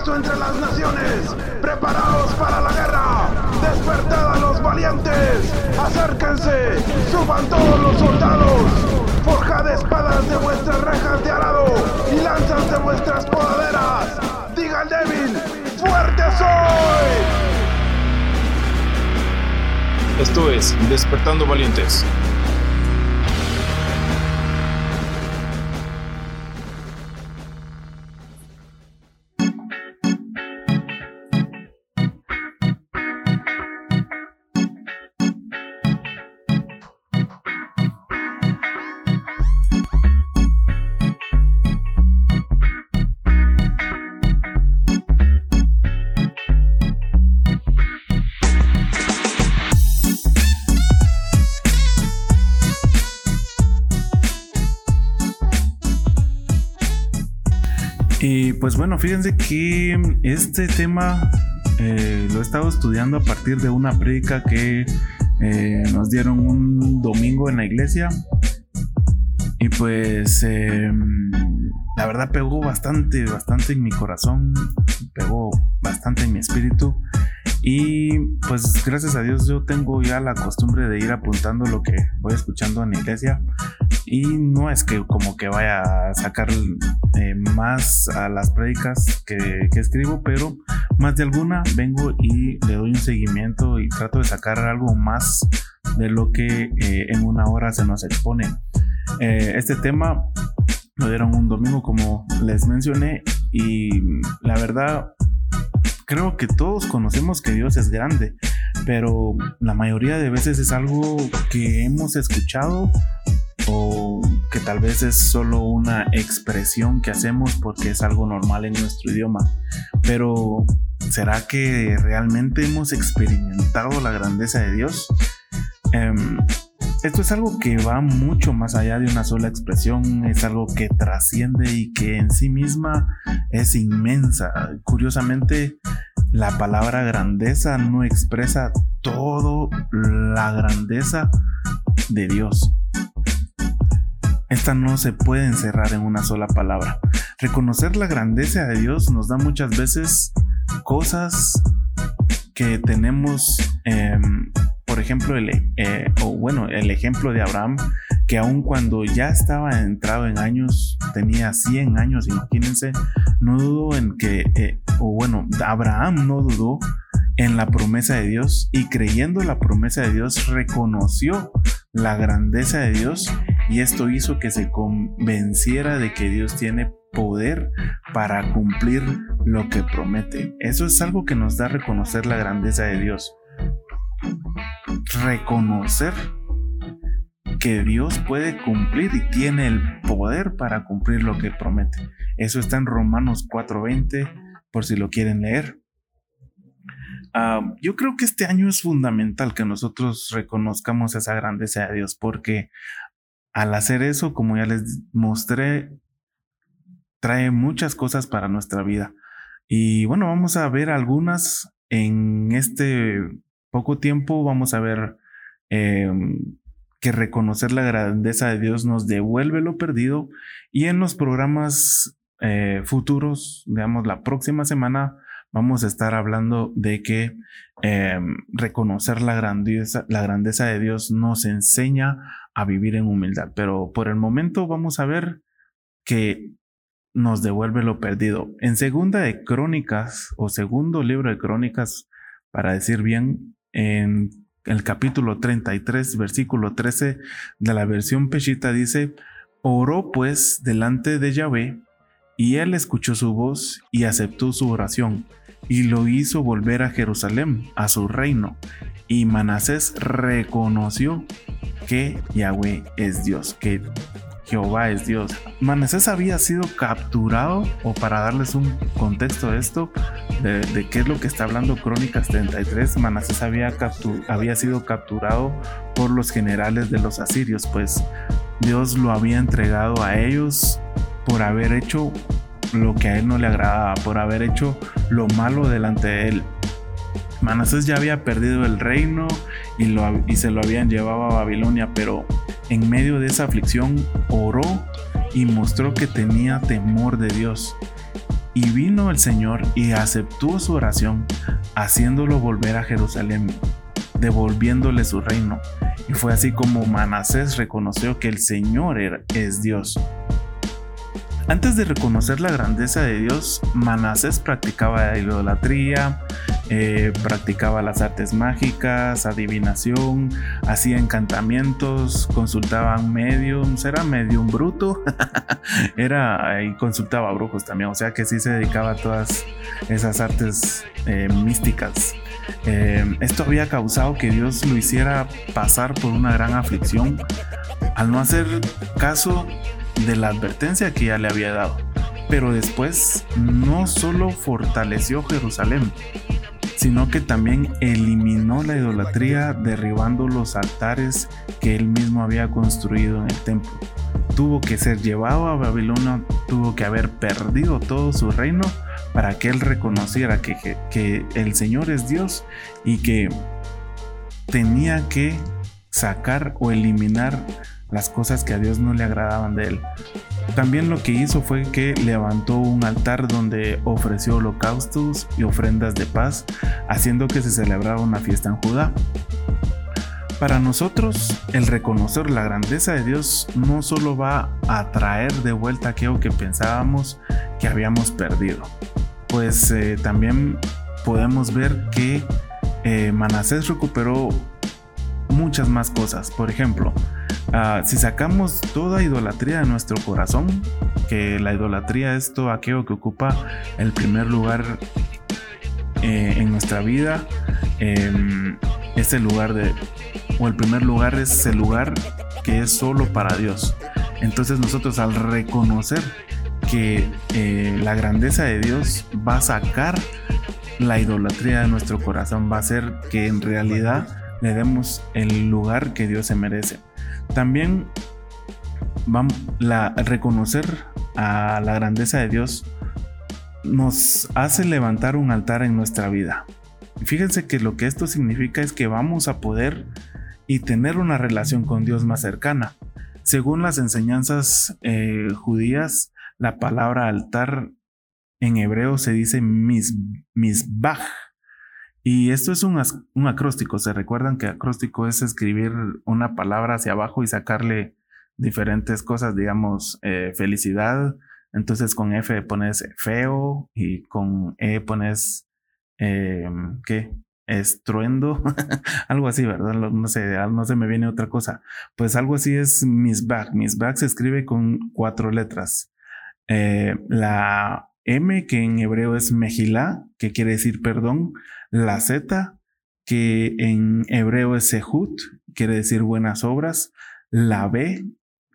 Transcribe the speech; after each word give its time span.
manifiesto 0.00 0.16
entre 0.16 0.36
las 0.36 0.56
naciones. 0.56 1.36
Preparaos 1.60 2.32
para 2.32 2.60
la 2.60 2.72
guerra. 2.72 3.28
Despertad 3.60 4.34
a 4.34 4.38
los 4.38 4.62
valientes. 4.62 5.52
Acérquense. 5.78 6.78
Suban 7.10 7.46
todos 7.46 7.80
los 7.80 7.98
soldados. 7.98 8.62
Forjad 9.24 9.68
espadas 9.68 10.28
de 10.28 10.36
vuestras 10.36 10.80
rejas 10.80 11.24
de 11.24 11.30
arado 11.30 11.66
y 12.12 12.20
lanzas 12.20 12.70
de 12.70 12.78
vuestras 12.78 13.26
podaderas. 13.26 14.18
Diga 14.56 14.82
el 14.82 14.88
débil, 14.88 15.36
fuerte 15.78 16.22
soy. 16.38 17.10
Esto 20.20 20.50
es 20.50 20.76
Despertando 20.88 21.46
Valientes. 21.46 22.04
Y 58.20 58.52
pues 58.54 58.76
bueno, 58.76 58.98
fíjense 58.98 59.34
que 59.36 59.98
este 60.22 60.68
tema 60.68 61.30
eh, 61.78 62.28
lo 62.30 62.40
he 62.40 62.42
estado 62.42 62.68
estudiando 62.68 63.16
a 63.16 63.20
partir 63.20 63.56
de 63.58 63.70
una 63.70 63.98
prédica 63.98 64.44
que 64.44 64.84
eh, 65.40 65.82
nos 65.94 66.10
dieron 66.10 66.38
un 66.38 67.00
domingo 67.00 67.48
en 67.48 67.56
la 67.56 67.64
iglesia. 67.64 68.10
Y 69.58 69.70
pues 69.70 70.42
em, 70.42 71.30
la 71.96 72.06
verdad 72.06 72.30
pegó 72.30 72.60
bastante, 72.60 73.24
bastante 73.24 73.72
en 73.72 73.82
mi 73.82 73.90
corazón, 73.90 74.52
pegó 75.14 75.50
bastante 75.80 76.24
en 76.24 76.34
mi 76.34 76.40
espíritu. 76.40 77.00
Y 77.62 78.18
pues 78.46 78.84
gracias 78.84 79.16
a 79.16 79.22
Dios 79.22 79.46
yo 79.48 79.64
tengo 79.64 80.02
ya 80.02 80.20
la 80.20 80.34
costumbre 80.34 80.88
de 80.88 80.98
ir 80.98 81.10
apuntando 81.10 81.64
lo 81.64 81.82
que 81.82 81.96
voy 82.20 82.34
escuchando 82.34 82.82
en 82.82 82.90
la 82.90 82.98
iglesia. 82.98 83.40
Y 84.12 84.22
no 84.24 84.72
es 84.72 84.82
que 84.82 85.06
como 85.06 85.36
que 85.36 85.48
vaya 85.48 85.82
a 85.82 86.14
sacar 86.14 86.48
eh, 86.50 87.34
más 87.54 88.08
a 88.08 88.28
las 88.28 88.50
prédicas 88.50 89.22
que, 89.24 89.68
escribo, 89.76 90.20
pero 90.24 90.56
más 90.98 91.14
de 91.14 91.22
alguna 91.22 91.62
vengo 91.76 92.16
y 92.18 92.58
le 92.66 92.74
doy 92.74 92.90
un 92.90 92.96
seguimiento 92.96 93.78
y 93.78 93.88
trato 93.88 94.18
de 94.18 94.24
sacar 94.24 94.58
algo 94.58 94.96
más 94.96 95.46
de 95.96 96.08
lo 96.08 96.32
que 96.32 96.72
eh, 96.76 97.06
en 97.08 97.24
una 97.24 97.44
hora 97.44 97.72
se 97.72 97.84
nos 97.84 98.02
expone. 98.02 98.48
Eh, 99.20 99.52
este 99.54 99.76
tema 99.76 100.24
lo 100.96 101.08
dieron 101.08 101.32
un 101.32 101.48
domingo 101.48 101.80
como 101.80 102.26
les 102.42 102.66
mencioné 102.66 103.22
y 103.52 103.90
la 104.42 104.54
verdad 104.54 105.12
creo 106.04 106.36
que 106.36 106.48
todos 106.48 106.86
conocemos 106.86 107.40
que 107.42 107.52
Dios 107.52 107.76
es 107.76 107.90
grande, 107.90 108.34
pero 108.84 109.36
la 109.60 109.74
mayoría 109.74 110.18
de 110.18 110.30
veces 110.30 110.58
es 110.58 110.72
algo 110.72 111.16
que 111.52 111.84
hemos 111.84 112.16
escuchado 112.16 112.90
o 113.70 114.20
que 114.50 114.60
tal 114.60 114.80
vez 114.80 115.02
es 115.02 115.18
solo 115.18 115.60
una 115.60 116.08
expresión 116.12 117.00
que 117.00 117.10
hacemos 117.10 117.54
porque 117.56 117.90
es 117.90 118.02
algo 118.02 118.26
normal 118.26 118.64
en 118.64 118.72
nuestro 118.72 119.12
idioma. 119.12 119.40
Pero 120.02 120.64
¿será 121.10 121.46
que 121.46 121.96
realmente 121.98 122.64
hemos 122.64 122.92
experimentado 122.92 124.00
la 124.00 124.10
grandeza 124.10 124.60
de 124.60 124.74
Dios? 124.74 125.06
Em, 125.92 126.38
esto 127.02 127.22
es 127.22 127.32
algo 127.32 127.58
que 127.58 127.78
va 127.78 128.00
mucho 128.00 128.52
más 128.52 128.74
allá 128.74 128.98
de 128.98 129.10
una 129.10 129.24
sola 129.24 129.48
expresión, 129.48 130.26
es 130.26 130.44
algo 130.44 130.66
que 130.66 130.88
trasciende 130.88 131.72
y 131.72 131.92
que 131.92 132.18
en 132.18 132.30
sí 132.30 132.50
misma 132.50 133.16
es 133.50 133.74
inmensa. 133.74 134.52
Curiosamente, 134.82 135.78
la 136.32 136.58
palabra 136.58 137.02
grandeza 137.02 137.78
no 137.78 138.04
expresa 138.04 138.72
todo 139.00 139.70
la 139.92 140.52
grandeza 140.52 141.30
de 142.08 142.28
Dios. 142.28 142.72
Esta 144.50 144.74
no 144.74 144.98
se 144.98 145.12
puede 145.12 145.46
encerrar 145.46 145.92
en 145.92 146.02
una 146.02 146.22
sola 146.22 146.46
palabra. 146.46 146.98
Reconocer 147.38 147.96
la 147.96 148.06
grandeza 148.06 148.66
de 148.66 148.80
Dios 148.80 149.10
nos 149.10 149.28
da 149.28 149.38
muchas 149.38 149.70
veces 149.76 150.32
cosas 150.84 151.62
que 152.54 152.78
tenemos 152.78 153.56
em, 153.84 154.52
por 154.90 154.98
ejemplo, 154.98 155.36
el, 155.36 155.72
eh, 155.76 156.12
o 156.20 156.36
bueno, 156.36 156.68
el 156.68 156.90
ejemplo 156.90 157.32
de 157.32 157.40
Abraham, 157.40 157.76
que 158.26 158.38
aun 158.38 158.60
cuando 158.60 159.04
ya 159.04 159.28
estaba 159.28 159.82
entrado 159.82 160.26
en 160.26 160.36
años, 160.36 160.98
tenía 161.14 161.52
100 161.52 161.96
años, 161.96 162.26
imagínense, 162.26 162.90
no 163.40 163.56
dudó 163.56 163.96
en 163.96 164.18
que, 164.18 164.50
eh, 164.56 164.80
o 164.98 165.12
bueno, 165.14 165.46
Abraham 165.64 166.26
no 166.26 166.42
dudó 166.42 166.80
en 167.36 167.56
la 167.56 167.66
promesa 167.66 168.16
de 168.16 168.26
Dios 168.26 168.68
y 168.72 168.88
creyendo 168.88 169.44
la 169.44 169.60
promesa 169.60 170.02
de 170.02 170.12
Dios 170.12 170.48
reconoció 170.48 171.52
la 171.92 172.16
grandeza 172.16 172.80
de 172.80 172.90
Dios 172.90 173.32
y 173.70 173.80
esto 173.80 174.10
hizo 174.10 174.38
que 174.38 174.50
se 174.50 174.70
convenciera 174.70 175.98
de 175.98 176.12
que 176.12 176.28
Dios 176.28 176.56
tiene 176.56 176.92
poder 177.12 177.70
para 178.12 178.52
cumplir 178.52 179.02
lo 179.46 179.68
que 179.68 179.82
promete. 179.82 180.54
Eso 180.60 180.86
es 180.86 181.00
algo 181.00 181.24
que 181.24 181.34
nos 181.34 181.56
da 181.56 181.66
a 181.66 181.68
reconocer 181.68 182.26
la 182.26 182.36
grandeza 182.36 182.84
de 182.84 183.00
Dios 183.00 183.34
reconocer 185.24 186.12
que 187.58 187.82
Dios 187.82 188.18
puede 188.20 188.62
cumplir 188.62 189.10
y 189.14 189.30
tiene 189.30 189.66
el 189.66 190.00
poder 190.02 190.56
para 190.56 190.84
cumplir 190.84 191.22
lo 191.22 191.38
que 191.38 191.50
promete. 191.50 192.08
Eso 192.36 192.58
está 192.58 192.76
en 192.76 192.86
Romanos 192.86 193.46
4:20, 193.50 194.30
por 194.70 194.84
si 194.84 194.96
lo 194.96 195.10
quieren 195.10 195.42
leer. 195.42 195.78
Ah, 197.32 197.60
yo 197.80 197.96
creo 197.96 198.16
que 198.16 198.24
este 198.24 198.46
año 198.46 198.68
es 198.68 198.82
fundamental 198.82 199.54
que 199.54 199.64
nosotros 199.64 200.30
reconozcamos 200.32 201.14
esa 201.14 201.34
grandeza 201.34 201.86
de 201.86 201.96
Dios, 201.96 202.16
porque 202.18 202.70
al 203.52 203.74
hacer 203.74 204.02
eso, 204.02 204.34
como 204.34 204.56
ya 204.56 204.66
les 204.66 205.02
mostré, 205.12 205.90
trae 207.20 207.50
muchas 207.50 207.94
cosas 207.94 208.26
para 208.26 208.48
nuestra 208.48 208.82
vida. 208.82 209.12
Y 209.68 210.04
bueno, 210.06 210.26
vamos 210.26 210.56
a 210.56 210.68
ver 210.68 210.90
algunas 210.90 211.72
en 211.90 212.52
este 212.52 213.18
poco 213.70 213.98
tiempo 213.98 214.44
vamos 214.44 214.74
a 214.74 214.80
ver 214.80 215.16
em, 215.68 216.56
que 217.00 217.12
reconocer 217.12 217.72
la 217.72 217.82
grandeza 217.82 218.48
de 218.48 218.58
Dios 218.58 218.84
nos 218.84 219.06
devuelve 219.06 219.60
lo 219.60 219.76
perdido 219.76 220.28
y 220.70 220.86
en 220.86 220.98
los 220.98 221.14
programas 221.14 222.18
eh, 222.40 222.82
futuros, 222.84 223.64
digamos 223.66 224.06
la 224.06 224.22
próxima 224.22 224.64
semana, 224.64 225.16
vamos 225.52 225.84
a 225.84 225.86
estar 225.88 226.14
hablando 226.14 226.72
de 226.76 227.02
que 227.02 227.36
em, 227.82 228.36
reconocer 228.52 229.20
la 229.22 229.34
grandeza, 229.34 230.04
la 230.08 230.22
grandeza 230.22 230.66
de 230.66 230.78
Dios 230.78 231.10
nos 231.10 231.44
enseña 231.44 232.18
a 232.54 232.64
vivir 232.64 232.96
en 232.96 233.06
humildad. 233.06 233.52
Pero 233.54 233.92
por 233.92 234.08
el 234.08 234.16
momento 234.16 234.66
vamos 234.66 235.00
a 235.00 235.06
ver 235.06 235.42
que 236.04 236.52
nos 237.14 237.42
devuelve 237.42 237.82
lo 237.82 238.00
perdido. 238.00 238.50
En 238.60 238.76
segunda 238.76 239.20
de 239.20 239.44
Crónicas 239.44 240.32
o 240.36 240.48
segundo 240.48 241.02
libro 241.02 241.30
de 241.30 241.38
Crónicas, 241.38 242.08
para 242.50 242.72
decir 242.72 243.02
bien, 243.02 243.56
en 243.72 244.30
el 244.64 244.82
capítulo 244.82 245.38
33, 245.38 246.16
versículo 246.16 246.74
13 246.74 247.18
de 247.58 247.74
la 247.74 247.84
versión 247.84 248.28
Peshita 248.28 248.72
dice, 248.72 249.14
oró 249.62 250.10
pues 250.12 250.62
delante 250.62 251.18
de 251.18 251.32
Yahvé, 251.32 251.80
y 252.36 252.56
él 252.56 252.74
escuchó 252.74 253.14
su 253.14 253.34
voz 253.34 253.82
y 253.90 254.04
aceptó 254.04 254.52
su 254.52 254.70
oración, 254.70 255.26
y 255.68 255.84
lo 255.84 256.08
hizo 256.08 256.42
volver 256.42 256.82
a 256.82 256.90
Jerusalén, 256.90 257.64
a 257.76 257.88
su 257.88 258.08
reino. 258.08 258.56
Y 259.08 259.24
Manasés 259.24 259.94
reconoció 259.98 261.24
que 261.86 262.18
Yahvé 262.34 262.84
es 262.96 263.24
Dios, 263.24 263.56
que 263.58 263.80
Jehová 264.50 264.90
es 264.90 265.06
Dios. 265.06 265.32
Manasés 265.60 266.08
había 266.08 266.38
sido 266.38 266.62
capturado, 266.76 267.62
o 267.84 267.94
para 267.94 268.20
darles 268.20 268.56
un 268.56 268.76
contexto 268.98 269.52
de 269.52 269.58
esto, 269.58 269.92
de, 270.42 270.88
qué 270.90 271.00
es 271.00 271.08
lo 271.08 271.20
que 271.20 271.28
está 271.28 271.44
hablando 271.44 271.76
Crónicas 271.76 272.26
33, 272.28 272.96
Manasés 272.98 273.42
había, 273.42 273.72
había 274.28 274.56
sido 274.56 274.84
capturado 274.84 275.52
por 275.94 276.10
los 276.10 276.30
generales 276.30 276.90
de 276.90 276.98
los 276.98 277.20
asirios, 277.20 277.66
pues 277.68 278.02
Dios 278.60 278.98
lo 278.98 279.12
había 279.12 279.38
entregado 279.38 280.02
a 280.02 280.18
ellos 280.18 280.80
por 281.26 281.42
haber 281.42 281.72
hecho 281.72 282.12
lo 282.72 282.94
que 282.94 283.08
a 283.08 283.18
él 283.18 283.28
no 283.28 283.38
le 283.38 283.46
agradaba, 283.46 283.94
por 283.94 284.18
haber 284.18 284.42
hecho 284.42 284.78
lo 285.10 285.28
malo 285.28 285.68
delante 285.68 286.08
de 286.08 286.28
él. 286.28 286.42
Manasés 287.50 287.84
ya 287.84 287.96
había 287.96 288.22
perdido 288.22 288.64
el 288.64 288.78
reino 288.78 289.26
y, 289.76 289.86
lo, 289.86 290.22
y 290.28 290.36
se 290.36 290.52
lo 290.52 290.60
habían 290.60 290.88
llevado 290.88 291.24
a 291.24 291.34
Babilonia, 291.34 291.90
pero 291.96 292.24
en 292.68 292.88
medio 292.88 293.18
de 293.18 293.26
esa 293.26 293.42
aflicción 293.42 293.96
oró 294.28 294.62
y 295.34 295.46
mostró 295.46 295.92
que 295.92 296.06
tenía 296.06 296.60
temor 296.60 297.18
de 297.18 297.26
Dios. 297.26 297.74
Y 298.54 298.70
vino 298.70 299.10
el 299.10 299.18
Señor 299.18 299.62
y 299.74 299.90
aceptó 299.90 300.60
su 300.60 300.74
oración, 300.74 301.26
haciéndolo 301.74 302.38
volver 302.38 302.76
a 302.76 302.84
Jerusalén, 302.84 303.48
devolviéndole 304.20 305.04
su 305.04 305.20
reino. 305.20 305.58
Y 306.08 306.12
fue 306.12 306.32
así 306.32 306.52
como 306.52 306.86
Manasés 306.86 307.56
reconoció 307.56 308.20
que 308.20 308.28
el 308.28 308.38
Señor 308.38 309.24
es 309.34 309.60
Dios. 309.60 309.98
Antes 311.48 311.74
de 311.74 311.84
reconocer 311.84 312.38
la 312.38 312.52
grandeza 312.52 313.02
de 313.02 313.18
Dios, 313.18 313.60
Manasés 313.74 314.38
practicaba 314.38 315.06
la 315.06 315.18
idolatría, 315.18 316.20
eh, 316.72 317.12
practicaba 317.24 317.82
las 317.82 318.00
artes 318.00 318.32
mágicas, 318.32 319.26
adivinación, 319.26 320.30
hacía 320.68 320.98
encantamientos, 320.98 322.28
consultaba 322.32 322.96
mediums, 322.98 323.84
era 323.84 324.04
medium 324.04 324.46
bruto, 324.46 325.02
era 325.96 326.62
y 326.62 326.76
consultaba 326.76 327.32
brujos 327.32 327.64
también, 327.64 327.90
o 327.90 327.94
sea 327.96 328.14
que 328.14 328.24
sí 328.24 328.38
se 328.38 328.50
dedicaba 328.50 328.92
a 328.92 328.94
todas 328.94 329.44
esas 329.88 330.20
artes 330.20 330.84
eh, 331.06 331.28
místicas. 331.28 332.14
Eh, 332.66 333.16
esto 333.20 333.42
había 333.42 333.68
causado 333.68 334.14
que 334.14 334.30
Dios 334.30 334.64
lo 334.64 334.76
hiciera 334.76 335.26
pasar 335.52 335.94
por 335.94 336.12
una 336.12 336.32
gran 336.32 336.54
aflicción 336.54 337.20
al 337.96 338.12
no 338.12 338.20
hacer 338.20 338.46
caso 338.96 339.44
de 340.06 340.14
la 340.14 340.28
advertencia 340.28 340.94
que 340.94 341.06
ya 341.06 341.18
le 341.18 341.28
había 341.28 341.52
dado. 341.52 341.76
Pero 342.28 342.52
después 342.52 343.26
no 343.36 343.88
solo 343.88 344.30
fortaleció 344.30 345.24
Jerusalén, 345.24 345.92
sino 346.80 347.10
que 347.10 347.20
también 347.20 347.74
eliminó 347.82 348.62
la 348.62 348.74
idolatría 348.74 349.52
derribando 349.52 350.26
los 350.26 350.56
altares 350.56 351.28
que 351.60 351.76
él 351.76 351.86
mismo 351.86 352.22
había 352.22 352.50
construido 352.50 353.18
en 353.18 353.24
el 353.24 353.36
templo. 353.42 353.70
Tuvo 354.34 354.62
que 354.62 354.78
ser 354.78 354.96
llevado 354.96 355.48
a 355.48 355.56
Babilonia, 355.56 356.22
tuvo 356.48 356.74
que 356.74 356.86
haber 356.86 357.10
perdido 357.10 357.80
todo 357.80 358.14
su 358.14 358.30
reino 358.30 358.62
para 359.12 359.38
que 359.38 359.48
él 359.48 359.60
reconociera 359.60 360.40
que, 360.40 361.26
el 361.34 361.54
Señor 361.54 361.90
es 361.90 362.08
Dios 362.08 362.46
y 362.82 362.96
que 362.96 363.28
tenía 364.46 365.06
que 365.10 365.34
sacar 365.90 366.54
o 366.60 366.70
eliminar 366.70 367.44
las 367.90 368.08
cosas 368.08 368.42
que 368.42 368.54
a 368.54 368.58
Dios 368.58 368.78
no 368.78 368.94
le 368.94 369.04
agradaban 369.04 369.54
de 369.54 369.64
él. 369.64 369.80
También 370.54 370.90
lo 370.90 371.02
que 371.02 371.12
hizo 371.12 371.42
fue 371.42 371.62
que 371.62 371.94
levantó 371.94 372.56
un 372.56 372.84
altar 372.84 373.28
donde 373.28 373.80
ofreció 373.84 374.36
holocaustos 374.36 375.26
y 375.36 375.44
ofrendas 375.44 375.94
de 375.94 376.06
paz, 376.06 376.44
haciendo 376.88 377.28
que 377.28 377.42
se 377.42 377.50
celebrara 377.50 378.00
una 378.00 378.18
fiesta 378.18 378.50
en 378.50 378.56
Judá. 378.56 378.92
Para 380.38 380.58
nosotros, 380.58 381.38
el 381.52 381.66
reconocer 381.66 382.30
la 382.30 382.42
grandeza 382.42 382.94
de 382.94 383.04
Dios 383.04 383.46
no 383.54 383.82
solo 383.82 384.16
va 384.16 384.48
a 384.68 384.90
traer 384.90 385.32
de 385.42 385.52
vuelta 385.52 385.90
aquello 385.90 386.18
que 386.18 386.30
pensábamos 386.30 387.20
que 387.58 387.68
habíamos 387.68 388.10
perdido, 388.10 388.62
pues 389.28 389.70
eh, 389.70 389.96
también 390.02 390.58
podemos 391.04 391.52
ver 391.52 391.90
que 391.90 392.24
eh, 392.84 393.12
Manasés 393.12 393.68
recuperó 393.68 394.30
muchas 395.28 395.68
más 395.68 395.90
cosas. 395.90 396.30
Por 396.30 396.50
ejemplo, 396.50 396.92
Ah, 397.52 397.82
si 397.84 397.96
sacamos 397.96 398.60
toda 398.72 399.02
idolatría 399.02 399.60
de 399.60 399.66
nuestro 399.66 399.96
corazón, 400.04 400.46
que 401.08 401.40
la 401.40 401.52
idolatría 401.52 402.14
es 402.14 402.32
todo 402.32 402.52
aquello 402.52 402.84
que 402.84 402.92
ocupa 402.92 403.36
el 403.78 403.92
primer 403.92 404.26
lugar 404.26 404.64
eh, 406.02 406.34
en 406.36 406.50
nuestra 406.52 406.80
vida, 406.80 407.26
eh, 407.80 408.56
ese 408.94 409.18
lugar 409.18 409.54
de, 409.54 409.74
o 410.38 410.46
el 410.46 410.54
primer 410.54 410.82
lugar 410.82 411.14
es 411.14 411.44
el 411.46 411.56
lugar 411.56 411.92
que 412.44 412.60
es 412.60 412.70
solo 412.70 413.06
para 413.12 413.36
Dios. 413.36 413.74
Entonces 414.20 414.60
nosotros 414.60 415.00
al 415.00 415.14
reconocer 415.14 416.00
que 416.70 417.10
eh, 417.34 417.78
la 417.82 417.96
grandeza 417.96 418.44
de 418.44 418.60
Dios 418.60 419.06
va 419.26 419.38
a 419.38 419.40
sacar 419.40 419.98
la 420.78 421.00
idolatría 421.00 421.62
de 421.62 421.68
nuestro 421.68 421.98
corazón, 421.98 422.50
va 422.50 422.56
a 422.56 422.60
hacer 422.60 422.94
que 423.10 423.26
en 423.26 423.42
realidad 423.42 424.06
le 424.40 424.54
demos 424.54 425.02
el 425.14 425.50
lugar 425.50 425.92
que 425.94 426.06
Dios 426.06 426.26
se 426.26 426.36
merece. 426.36 426.78
También 427.34 427.86
reconocer 430.04 430.64
a 431.16 431.60
la 431.60 431.74
grandeza 431.74 432.18
de 432.18 432.28
Dios 432.28 432.64
nos 433.64 434.28
hace 434.34 434.64
levantar 434.64 435.16
un 435.16 435.30
altar 435.30 435.62
en 435.62 435.76
nuestra 435.76 436.08
vida. 436.08 436.46
Fíjense 437.04 437.46
que 437.46 437.60
lo 437.60 437.76
que 437.76 437.86
esto 437.86 438.06
significa 438.06 438.62
es 438.62 438.72
que 438.72 438.86
vamos 438.86 439.28
a 439.28 439.40
poder 439.40 439.86
y 440.46 440.60
tener 440.60 440.98
una 440.98 441.18
relación 441.18 441.64
con 441.64 441.84
Dios 441.84 442.04
más 442.04 442.20
cercana. 442.20 442.76
Según 443.22 443.62
las 443.62 443.78
enseñanzas 443.78 444.76
eh, 444.82 445.28
judías, 445.34 446.12
la 446.38 446.58
palabra 446.58 447.08
altar 447.08 447.70
en 448.40 448.56
hebreo 448.56 448.98
se 448.98 449.12
dice 449.12 449.40
mis, 449.40 449.94
y 452.02 452.30
esto 452.30 452.52
es 452.52 452.62
un, 452.62 452.78
acróstico. 453.26 453.78
Se 453.78 453.92
recuerdan 453.92 454.38
que 454.38 454.46
acróstico 454.46 455.06
es 455.06 455.22
escribir 455.22 455.72
una 456.04 456.34
palabra 456.34 456.76
hacia 456.76 456.92
abajo 456.92 457.22
y 457.22 457.26
sacarle 457.26 457.94
diferentes 458.36 459.02
cosas, 459.02 459.36
digamos, 459.36 459.98
eh, 460.02 460.32
felicidad. 460.34 461.16
Entonces 461.52 461.94
con 461.94 462.14
F 462.14 462.42
pones 462.42 462.88
feo 462.96 463.70
y 463.74 464.02
con 464.04 464.54
E 464.58 464.80
pones, 464.80 465.46
eh, 465.98 466.48
¿qué? 466.86 467.12
Estruendo, 467.46 468.42
algo 469.08 469.28
así, 469.28 469.44
¿verdad? 469.44 469.74
No 469.74 470.06
sé, 470.06 470.36
no 470.48 470.64
se 470.64 470.76
me 470.76 470.86
viene 470.86 471.08
otra 471.08 471.28
cosa. 471.28 471.62
Pues 471.96 472.16
algo 472.16 472.36
así 472.36 472.54
es 472.54 472.84
mis 472.86 473.26
Misbag 473.52 473.98
se 473.98 474.06
escribe 474.06 474.44
con 474.46 474.90
cuatro 474.92 475.30
letras. 475.30 475.92
Eh, 476.48 476.96
la 477.08 477.89
M, 478.04 478.46
que 478.46 478.62
en 478.62 478.78
hebreo 478.78 479.16
es 479.16 479.32
Mejilá, 479.32 480.06
que 480.18 480.32
quiere 480.32 480.52
decir 480.52 480.82
perdón, 480.82 481.32
la 481.70 482.00
Z, 482.00 482.58
que 483.04 483.54
en 483.58 484.04
hebreo 484.08 484.56
es 484.56 484.68
Sehut, 484.68 485.20
quiere 485.54 485.74
decir 485.74 486.02
buenas 486.02 486.44
obras, 486.44 486.92
la 487.30 487.68
B, 487.68 488.04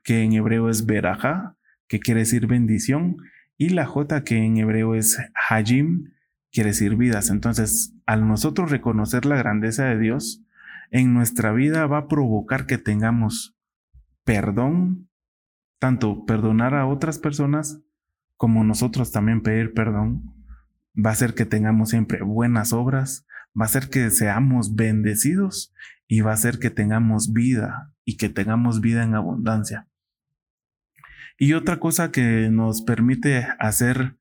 que 0.03 0.23
en 0.23 0.33
hebreo 0.33 0.69
es 0.69 0.85
Berajá, 0.85 1.57
que 1.87 1.99
quiere 1.99 2.21
decir 2.21 2.47
bendición, 2.47 3.17
y 3.57 3.69
la 3.69 3.85
J, 3.85 4.23
que 4.23 4.37
en 4.37 4.57
hebreo 4.57 4.95
es 4.95 5.17
Hajim, 5.49 6.11
quiere 6.51 6.69
decir 6.69 6.95
vidas. 6.95 7.29
Entonces, 7.29 7.93
al 8.05 8.27
nosotros 8.27 8.71
reconocer 8.71 9.25
la 9.25 9.37
grandeza 9.37 9.85
de 9.85 9.99
Dios, 9.99 10.43
en 10.91 11.13
nuestra 11.13 11.51
vida 11.51 11.87
va 11.87 11.97
a 11.99 12.07
provocar 12.07 12.65
que 12.65 12.77
tengamos 12.77 13.55
perdón, 14.23 15.09
tanto 15.79 16.25
perdonar 16.25 16.73
a 16.73 16.87
otras 16.87 17.19
personas 17.19 17.81
como 18.37 18.63
nosotros 18.63 19.11
también 19.11 19.41
pedir 19.41 19.73
perdón, 19.73 20.33
va 20.95 21.11
a 21.11 21.13
hacer 21.13 21.33
que 21.33 21.45
tengamos 21.45 21.89
siempre 21.89 22.21
buenas 22.21 22.73
obras, 22.73 23.25
va 23.59 23.63
a 23.63 23.67
hacer 23.67 23.89
que 23.89 24.09
seamos 24.11 24.75
bendecidos 24.75 25.73
y 26.07 26.21
va 26.21 26.31
a 26.31 26.35
hacer 26.35 26.59
que 26.59 26.69
tengamos 26.69 27.33
vida 27.33 27.93
y 28.03 28.17
que 28.17 28.29
tengamos 28.29 28.81
vida 28.81 29.03
en 29.03 29.15
abundancia. 29.15 29.87
Y 31.37 31.53
otra 31.53 31.79
cosa 31.79 32.11
que 32.11 32.49
nos 32.49 32.81
permite 32.81 33.47
hacer 33.59 34.17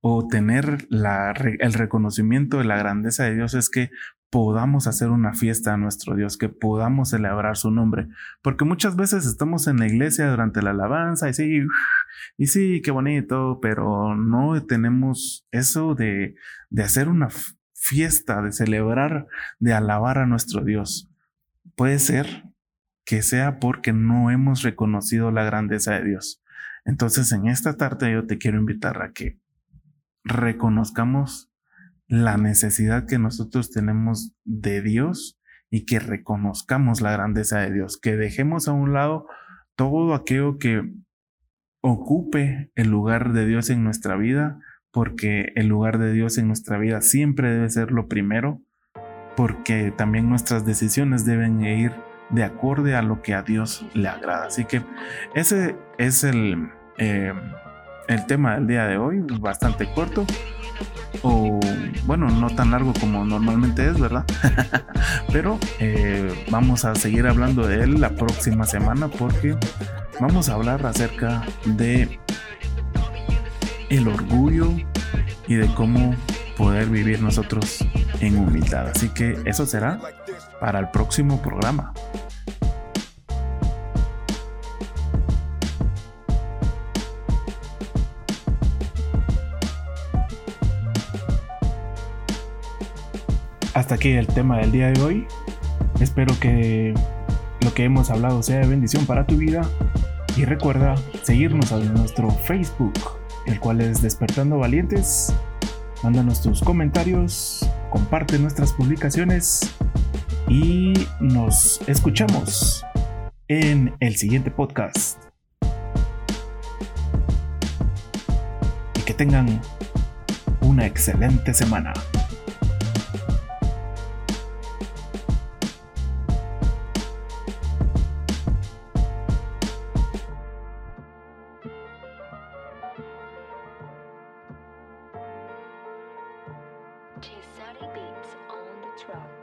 o 0.00 0.26
tener 0.28 0.86
el 0.90 1.72
reconocimiento 1.72 2.58
de 2.58 2.64
la 2.64 2.76
grandeza 2.76 3.24
de 3.24 3.34
Dios 3.34 3.54
es 3.54 3.70
que 3.70 3.90
podamos 4.30 4.86
hacer 4.86 5.10
una 5.10 5.34
fiesta 5.34 5.74
a 5.74 5.76
nuestro 5.76 6.16
Dios, 6.16 6.38
que 6.38 6.48
podamos 6.48 7.10
celebrar 7.10 7.56
su 7.56 7.70
nombre. 7.70 8.08
Porque 8.42 8.64
muchas 8.64 8.96
veces 8.96 9.26
estamos 9.26 9.66
en 9.66 9.78
la 9.78 9.86
iglesia 9.86 10.30
durante 10.30 10.62
la 10.62 10.70
alabanza 10.70 11.28
y 11.28 11.34
sí, 11.34 11.60
y 12.36 12.46
sí, 12.46 12.82
qué 12.82 12.90
bonito, 12.90 13.58
pero 13.60 14.14
no 14.16 14.64
tenemos 14.66 15.46
eso 15.50 15.94
de, 15.94 16.34
de 16.70 16.82
hacer 16.82 17.08
una 17.08 17.28
fiesta, 17.74 18.42
de 18.42 18.52
celebrar, 18.52 19.26
de 19.58 19.72
alabar 19.74 20.18
a 20.18 20.26
nuestro 20.26 20.64
Dios. 20.64 21.10
Puede 21.74 21.98
ser 21.98 22.44
que 23.04 23.22
sea 23.22 23.58
porque 23.58 23.92
no 23.92 24.30
hemos 24.30 24.62
reconocido 24.62 25.30
la 25.30 25.44
grandeza 25.44 25.94
de 25.94 26.04
Dios. 26.04 26.42
Entonces 26.84 27.32
en 27.32 27.48
esta 27.48 27.76
tarde 27.76 28.12
yo 28.12 28.26
te 28.26 28.38
quiero 28.38 28.58
invitar 28.58 29.02
a 29.02 29.12
que 29.12 29.38
reconozcamos 30.24 31.50
la 32.06 32.36
necesidad 32.36 33.06
que 33.06 33.18
nosotros 33.18 33.70
tenemos 33.70 34.32
de 34.44 34.82
Dios 34.82 35.40
y 35.70 35.86
que 35.86 35.98
reconozcamos 35.98 37.00
la 37.00 37.12
grandeza 37.12 37.60
de 37.60 37.72
Dios, 37.72 37.98
que 37.98 38.16
dejemos 38.16 38.68
a 38.68 38.72
un 38.72 38.92
lado 38.92 39.26
todo 39.76 40.14
aquello 40.14 40.58
que 40.58 40.92
ocupe 41.82 42.70
el 42.74 42.88
lugar 42.88 43.32
de 43.32 43.44
Dios 43.44 43.68
en 43.68 43.84
nuestra 43.84 44.16
vida, 44.16 44.58
porque 44.90 45.52
el 45.56 45.66
lugar 45.66 45.98
de 45.98 46.12
Dios 46.12 46.38
en 46.38 46.46
nuestra 46.46 46.78
vida 46.78 47.02
siempre 47.02 47.50
debe 47.50 47.68
ser 47.68 47.90
lo 47.90 48.08
primero, 48.08 48.62
porque 49.36 49.92
también 49.96 50.28
nuestras 50.28 50.64
decisiones 50.64 51.24
deben 51.24 51.62
ir 51.64 51.92
de 52.30 52.44
acorde 52.44 52.94
a 52.94 53.02
lo 53.02 53.20
que 53.20 53.34
a 53.34 53.42
Dios 53.42 53.84
le 53.94 54.08
agrada. 54.08 54.46
Así 54.46 54.64
que 54.64 54.82
ese 55.34 55.76
es 55.98 56.24
el, 56.24 56.70
eh, 56.98 57.32
el 58.08 58.26
tema 58.26 58.54
del 58.54 58.66
día 58.66 58.86
de 58.86 58.96
hoy, 58.96 59.20
bastante 59.40 59.90
corto, 59.92 60.24
o 61.22 61.60
bueno, 62.06 62.28
no 62.28 62.48
tan 62.50 62.70
largo 62.70 62.92
como 62.98 63.24
normalmente 63.24 63.88
es, 63.88 63.98
¿verdad? 63.98 64.24
Pero 65.32 65.58
eh, 65.78 66.32
vamos 66.50 66.84
a 66.84 66.94
seguir 66.94 67.26
hablando 67.26 67.66
de 67.66 67.82
él 67.82 68.00
la 68.00 68.10
próxima 68.10 68.64
semana 68.64 69.08
porque 69.08 69.56
vamos 70.20 70.48
a 70.48 70.54
hablar 70.54 70.84
acerca 70.86 71.44
de 71.64 72.18
el 73.90 74.08
orgullo 74.08 74.70
y 75.46 75.54
de 75.56 75.72
cómo 75.74 76.14
poder 76.56 76.88
vivir 76.88 77.20
nosotros 77.20 77.84
en 78.20 78.38
humildad. 78.38 78.88
Así 78.88 79.08
que 79.08 79.38
eso 79.44 79.66
será 79.66 80.00
para 80.60 80.78
el 80.78 80.88
próximo 80.90 81.42
programa. 81.42 81.92
Hasta 93.74 93.94
aquí 93.94 94.10
el 94.10 94.26
tema 94.26 94.58
del 94.58 94.70
día 94.70 94.88
de 94.92 95.00
hoy. 95.02 95.26
Espero 96.00 96.38
que 96.38 96.94
lo 97.62 97.74
que 97.74 97.84
hemos 97.84 98.10
hablado 98.10 98.42
sea 98.42 98.58
de 98.58 98.66
bendición 98.66 99.06
para 99.06 99.26
tu 99.26 99.36
vida. 99.36 99.62
Y 100.36 100.46
recuerda 100.46 100.94
seguirnos 101.22 101.72
en 101.72 101.92
nuestro 101.92 102.30
Facebook, 102.30 102.94
el 103.46 103.60
cual 103.60 103.82
es 103.82 104.00
Despertando 104.00 104.58
Valientes. 104.58 105.32
Mándanos 106.02 106.40
tus 106.40 106.62
comentarios, 106.62 107.68
comparte 107.90 108.38
nuestras 108.38 108.72
publicaciones 108.72 109.74
y 110.48 110.94
nos 111.20 111.80
escuchamos 111.86 112.82
en 113.48 113.94
el 114.00 114.16
siguiente 114.16 114.50
podcast. 114.50 115.22
Y 118.98 119.00
que 119.04 119.12
tengan 119.12 119.60
una 120.62 120.86
excelente 120.86 121.52
semana. 121.52 121.92
Cesare 137.22 137.88
Beats 137.94 138.34
on 138.50 138.80
the 138.80 139.00
track. 139.00 139.41